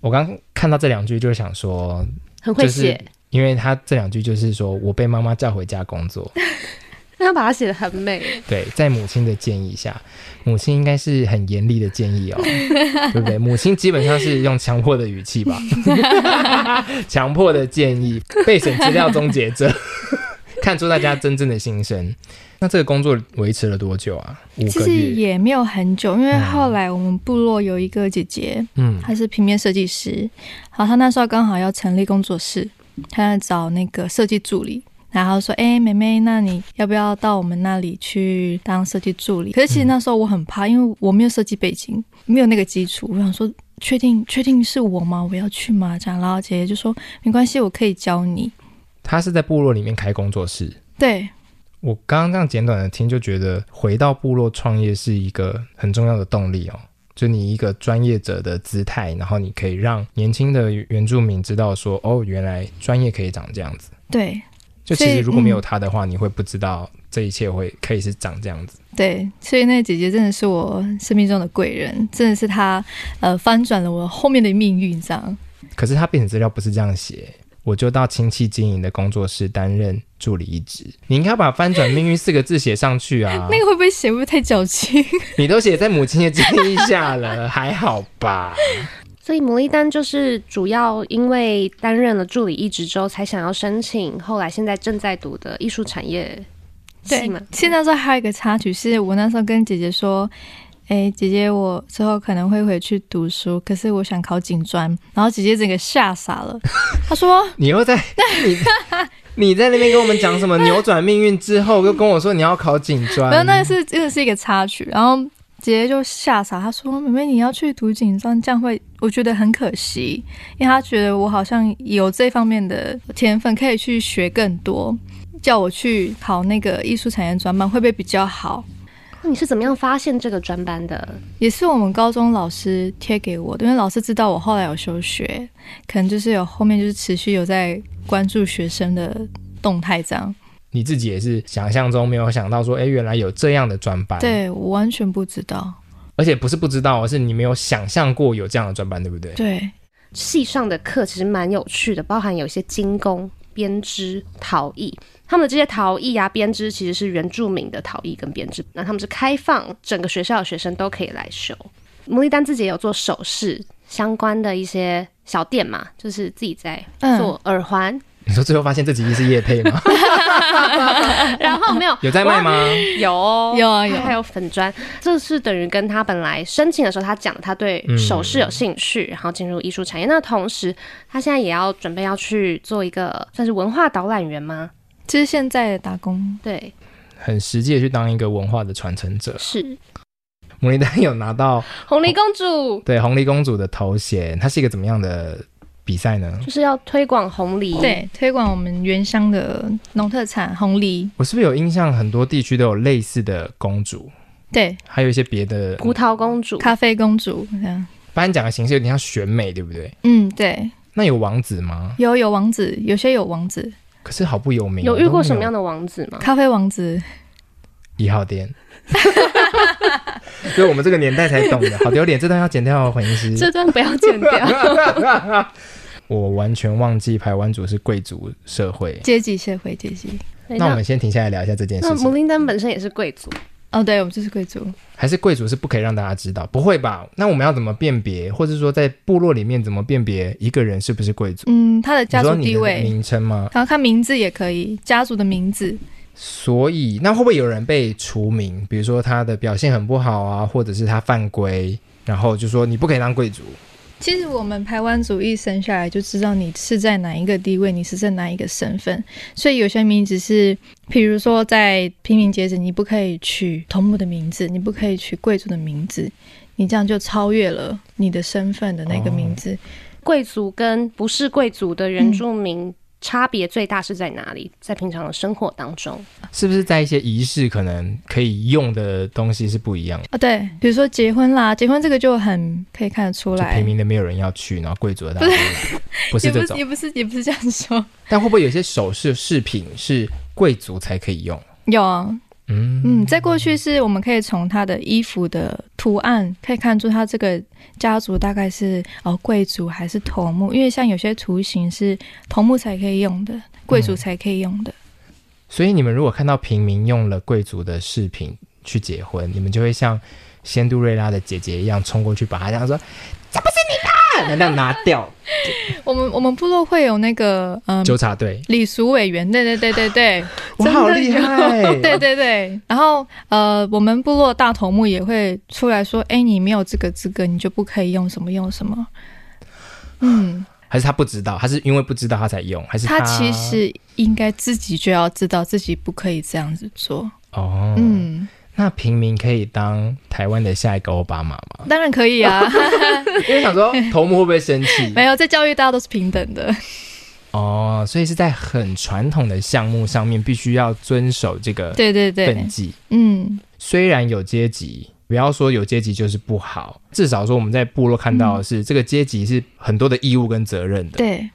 [0.00, 2.06] 我刚看到这两句，就想说
[2.40, 6.32] 很会写，因为他这两句就是说我被妈妈叫回家工作。
[7.20, 8.20] 那要把它写的很美。
[8.48, 10.00] 对，在母亲的建议下，
[10.42, 12.40] 母亲应该是很严厉的建议哦，
[13.12, 13.36] 对不对？
[13.36, 15.56] 母亲基本上是用强迫的语气吧，
[17.06, 19.70] 强迫的建议，备审资料终结者，
[20.62, 22.12] 看出大家真正的心声。
[22.62, 24.38] 那这个工作维持了多久啊？
[24.56, 24.70] 五个月？
[24.70, 30.28] 其实也没有很久，因为后来我们部落有一个姐姐，嗯，她是平面设计师，
[30.70, 32.68] 好，她那时候刚好要成立工作室，
[33.10, 45.26] 她在找那个设计助理，然后说：“哎、欸，妹妹，那你要不要到我们那里去当设计助理？”可是其实那时候我很怕，因为我没有设计背景，没有那个基础，我想说：“确定确定是我吗？
[45.30, 48.50] 我要去吗？”这样，然后姐姐就说：“没关系，我可以教你。”
[49.02, 51.28] 她是在部落里面开工作室，对。
[51.80, 56.78] 我刚刚这样简短的听，就觉得回到部落创业是一个很重要的动力哦。
[57.14, 63.90] 就你一个专业者的姿态，然后你可以让年轻的原住民知道说，哦，原来专业可以长这样子。
[64.10, 64.38] 对，
[64.90, 68.78] 就其实如果没有他的话，嗯，你会不知道这一切会可以是长这样子。
[68.96, 72.84] 对，所以那个姐姐真的是我生命中的贵人，真的是她
[73.20, 75.36] 呃翻转了我后面的命运，这样。
[75.76, 77.28] 可是他备审资料不是这样写。
[77.62, 80.82] 我就到亲戚经营的工作室担任助理一职。
[81.08, 83.32] 你应该把“翻转命运”四个字写上去啊！
[83.52, 85.04] 那个会不会写会不会太矫情？
[85.36, 88.54] 你都写在母亲的建议下了，还好吧？
[89.22, 94.18] 所以牡蛎丹就是主要因为担任了助理一职之后，才想要申请。
[94.18, 96.42] 后来现在正在读的艺术产业
[97.02, 97.40] 系嘛。
[97.52, 100.28] 现在说还有一个插曲，是我那时候跟姐姐说。
[100.92, 104.88] 哎、欸，姐姐，我之后可能会回去读书，可是我想考警专。
[105.14, 106.58] 然后姐姐整个吓傻了，
[107.08, 107.94] 她说： “你又在
[108.44, 108.58] 你
[109.36, 111.38] 你在那边跟我们讲什么扭转命运？
[111.38, 114.84] 之后又跟我说你要考警专。”没有，那是真的是一个插曲。
[114.90, 115.16] 然后
[115.60, 120.24] 姐姐就吓傻，她说：“妹妹，你要去读警专，这样会我觉得很可惜，
[120.58, 124.96] 因为他觉得我好像有这方面的天分，可以去学更多，
[125.42, 128.64] 叫我去考那个艺术产业专班，会不会比较好？”
[129.22, 131.06] 那你是怎么样发现这个专班的？
[131.38, 135.46] 也是我们高中老师贴给我的，因为老师知道我后来有休学，
[135.86, 139.14] 可能就是有后面就是持续有在关注学生的
[139.60, 140.34] 动态这样。
[140.70, 144.20] 你自己也是想象中没有想到说，哎，原来有这样的专班。
[144.20, 145.72] 对，我完全不知道，
[146.16, 149.32] 而且不是不知道，而是你没有想象过有这样的专班，对不对？
[149.34, 149.70] 对，
[150.12, 154.96] 系上的课其实蛮有趣的，包含有一些精工、编织、陶艺。
[155.26, 161.54] 他们的这些陶艺啊、编织其实是原住民的陶艺跟编织，那他们是开放整个学校的学生都可以来修。
[162.08, 166.84] 牡蛎丹自己也有做首饰相关的一些小店嘛，就是自己在
[167.18, 167.94] 做耳环。
[167.94, 169.82] 嗯、你说最后发现这几是叶配吗？
[171.40, 172.64] 然后没有 有在卖吗？
[172.96, 174.72] 有哦有啊有，还有粉砖。
[175.00, 180.06] 这是等于跟他本来申请的时候，他讲他对首饰有兴趣，嗯、然后进入艺术产业。
[180.06, 180.72] 那同时，
[181.10, 184.70] 他现在也要准备要去做一个算是文化导览员吗？
[185.08, 186.72] 其实现在的打工，对，
[187.18, 189.34] 很实际的去当一个文化的传承者。
[189.40, 189.60] 是，
[190.62, 194.38] 牡蛎丹有拿到红梨公主，对，红梨公主的头衔。
[194.38, 195.36] 她是一个怎么样的
[195.90, 196.38] 比赛呢？
[196.40, 201.10] 就是要推广红梨，对，推广我们原乡的农特产红梨。
[201.16, 201.92] 我是不是有印象？
[201.92, 204.08] 很多地区都有类似的公主，
[204.52, 207.84] 对，还有一些别的葡萄公主、咖啡公主这样。
[208.14, 209.92] 颁奖的形式有点像选美，对不对？
[210.04, 210.70] 嗯，对。
[210.94, 211.92] 那有王子吗？
[211.98, 213.72] 有，有王子，有些有王子。
[214.04, 216.18] 可是好不有名，有遇过什么样的王子吗？
[216.20, 217.02] 咖啡王子，
[217.96, 218.48] 一号店，
[220.54, 224.30] 所以我们这个年代才懂的，好丢脸，这段要剪掉，黄医师，这段不要剪掉。
[226.10, 230.08] 我完全忘记排湾族是贵族社会，阶级社会阶级。
[230.48, 231.96] 那我们先停下来聊一下这件事情。
[231.96, 233.30] 那牡蛎丹本身也是贵族。
[233.70, 236.44] 哦，对，我们就是贵族，还是贵族是不可以让大家知道？
[236.48, 237.08] 不会吧？
[237.14, 241.44] 那我们要怎么辨别，或者说在部落里面怎么辨别一个人是不是贵族？
[241.46, 243.48] 嗯，他的家族地位、名称吗？
[243.52, 245.78] 然后看名字也可以，家族的名字。
[246.16, 248.66] 所以，那会不会有人被除名？
[248.68, 253.44] 比如说他的表现很不好啊，或者是他犯规，然后就说你不可以当贵族。
[254.00, 260.56] 其实我们台湾族一生下来就知道你是在哪一个地位，你是在哪一个身份，所以有些名字是，
[260.88, 266.10] 譬如说在平民阶级，你不可以取头目的名字，你不可以取贵族的名字，
[266.56, 269.56] 你这样就超越了你的身份的那个名字。
[270.02, 272.74] 贵族跟不是贵族的原住民。
[273.00, 274.52] 嗯差别最大是在哪里？
[274.60, 280.08] 在平常的生活当中，是不是在一些仪式可能可以用的东西是不一样的？
[280.10, 283.54] 啊，对，比如说结婚啦，结婚这个就很可以看得出来。
[283.56, 285.80] 平民的没有人要去，然后贵族的大家都来，
[286.12, 287.82] 不是这种，也不是，也不是这样说。
[288.06, 291.42] 但会不会有些首饰饰品是贵族才可以用？
[291.64, 292.14] 有啊。
[292.50, 297.40] 嗯嗯，在过去是我们可以从他的衣服的图案可以看出他这个
[297.78, 301.96] 家族大概是哦贵族还是头目，因为像有些图形是
[302.28, 304.74] 头目才可以用的，贵族才可以用的。
[305.48, 310.00] 所以你们如果看到平民用了贵族的饰品去结婚，你们就会像
[310.44, 312.76] 仙杜瑞拉的姐姐一样冲过去，把他这样说
[313.30, 313.90] ：“这不是你的！”
[314.28, 315.08] 那样拿掉。
[315.84, 320.24] 我们我们部落会有那个嗯纠察队、礼俗委员，对对对对对，
[320.56, 322.60] 我 好厉害， 对对对。
[322.66, 328.86] 然后呃，我们部落大头目也会出来说：“哎，你没有这个资格，你就不可以用什么用什么。”
[330.00, 330.44] 嗯。
[330.72, 337.74] 还是他不知道，他是因为不知道他才用，还是他，他其实应该自己就要知道自己不可以这样子做哦。
[337.76, 338.28] 嗯，
[338.60, 341.64] 那平民可以当台湾的下一个奥巴马吗？
[341.66, 342.42] 当然可以啊，
[343.26, 344.92] 因为想说 头目会不会生气？
[344.94, 346.54] 没有，在教育大家都是平等的
[347.30, 352.74] 哦，所以是在很传统的项目上面必须要遵守这个对对对分级。
[352.90, 354.90] 嗯，虽然有阶级。
[355.08, 360.98] 不要说有阶级就是不好，至少说我们在部落看到的是、嗯、这个阶级是很多的义务跟责任的。
[360.98, 361.28] 对，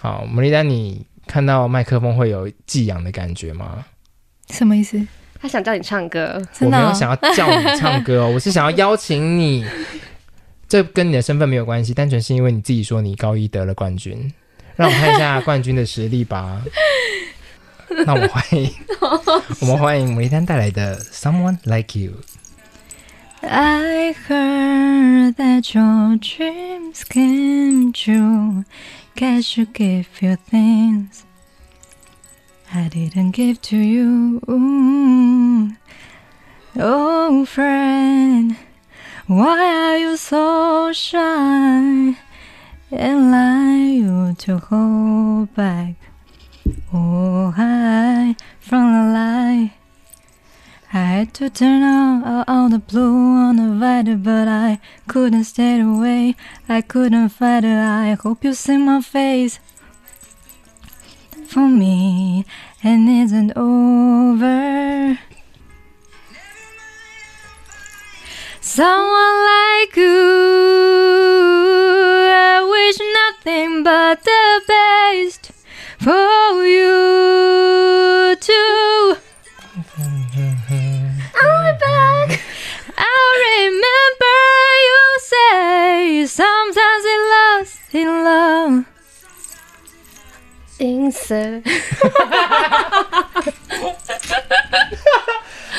[0.00, 3.84] 好，摩莉丹，你看到麦克风会有寄养的感觉吗？
[4.48, 5.00] 什么意思？
[5.40, 6.40] 他想叫你唱歌？
[6.60, 9.64] 我没有想要叫你唱歌哦， 我是想要邀请你。
[10.68, 14.32] 这跟你的身份没有关系，单纯是因为你自己说你高一得了冠军，
[14.76, 16.62] 让我们看一下冠军的实力吧。
[18.06, 18.72] 那 我们欢迎，
[19.60, 22.12] 我们欢迎摩莉丹带来的《Someone Like You》。
[23.42, 28.64] I heard that your dreams came true.
[29.16, 31.22] Guess you give you things
[32.72, 34.40] I didn't give to you.
[34.46, 35.76] Mm.
[36.76, 38.56] Oh, friend,
[39.26, 42.14] why are you so shy
[42.92, 45.96] and lie you to hold back?
[46.94, 49.72] Oh, hide from the light.
[50.92, 56.36] I had to turn on uh, all the blue uninvited, but I couldn't stay away.
[56.68, 57.78] I couldn't fight it.
[57.78, 59.58] I hope you see my face
[61.50, 62.44] for me
[62.84, 65.18] and isn't over.
[68.60, 70.09] Someone like you,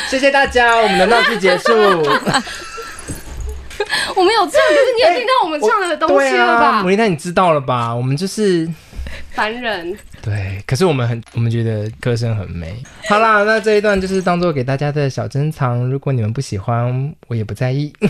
[0.09, 1.73] 谢谢大家，我们的闹剧结束。
[4.15, 6.81] 我们有唱，可是你有听到我们唱的东西了吧？
[6.81, 7.95] 摩莉丹，你知道了吧？
[7.95, 8.69] 我们就是
[9.31, 9.97] 凡人。
[10.21, 12.75] 对，可是我们很，我们觉得歌声很美。
[13.09, 15.89] 好啦，那这一段就是当做给大家的小珍藏。
[15.89, 17.91] 如果你们不喜欢，我也不在意。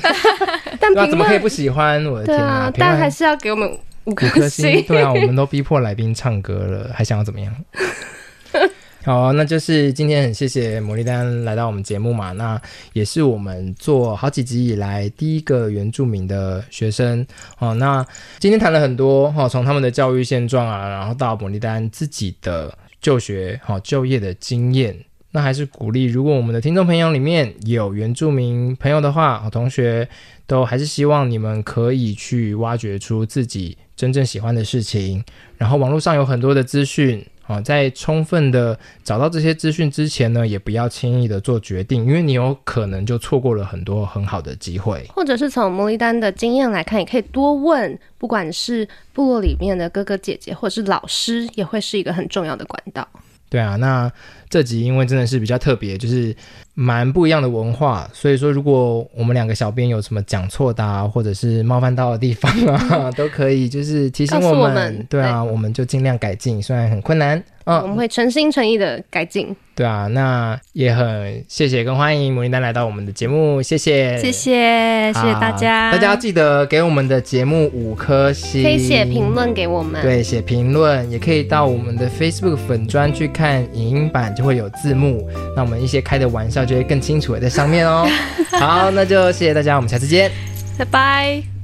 [0.80, 2.06] 但怎么可以不喜欢？
[2.06, 2.66] 我的天啊！
[2.66, 4.72] 啊但还是要给我们五颗星。
[4.72, 4.84] 星。
[4.88, 7.56] 对啊，我们都逼迫来宾唱歌了，还想要怎么样？
[9.04, 12.62] 好，那就是今天很谢谢摩莉丹来到我们节目嘛，那
[12.94, 17.26] 也是我们做好几集以来第一个原住民的学生。
[17.56, 18.06] 好，那
[18.38, 24.96] 今天谈了很多哈，从他们的教育现状啊，然后到摩莉丹自己的就学好就业的经验，
[25.32, 30.08] 那还是鼓励，如果我们的听众朋友里面有原住民朋友的话，好同学
[30.46, 35.24] 都还是希望你们可以去挖掘出自己真正喜欢的事情，
[35.60, 37.62] 然后网络上有很多的资讯啊。
[37.62, 45.06] 在充分的找到这些资讯之前呢，也不要轻易的做决定，因为你有可能就错过了很多很好的机会。
[45.10, 53.08] 或者是从摩莉丹的经验来看，也可以多问，不管是部落里面的哥哥姐姐，或者是老师，也会是一个很重要的管道。
[53.52, 54.12] 对啊，那
[54.52, 56.36] 这集因为真的是比较特别，就是
[56.74, 64.60] 蛮不一样的文化，所以说如果我们两个小编有什么讲错的啊，或者是冒犯到的地方啊， 都可以就是提醒我们。
[64.62, 65.08] 我们。
[65.10, 67.42] 对啊，对，我们就尽量改进，虽然很困难。
[67.64, 69.56] 嗯，我们会诚心诚意的改进。
[69.76, 75.92] 对啊，那也很谢谢跟欢迎摩莉丹来到我们的节目，谢谢，谢谢，谢谢大家。
[75.92, 80.02] 大家要记得给我们的节目五颗星，可以写评论给我们。
[80.02, 88.08] 对，写评论也可以到我们的 Facebook 粉专去看影音版，就会有字幕，那我们一些开的玩笑就会更清楚的在上面哦。
[88.60, 90.32] 好，那就谢谢大家，我们下次见，
[90.80, 91.61] 拜拜。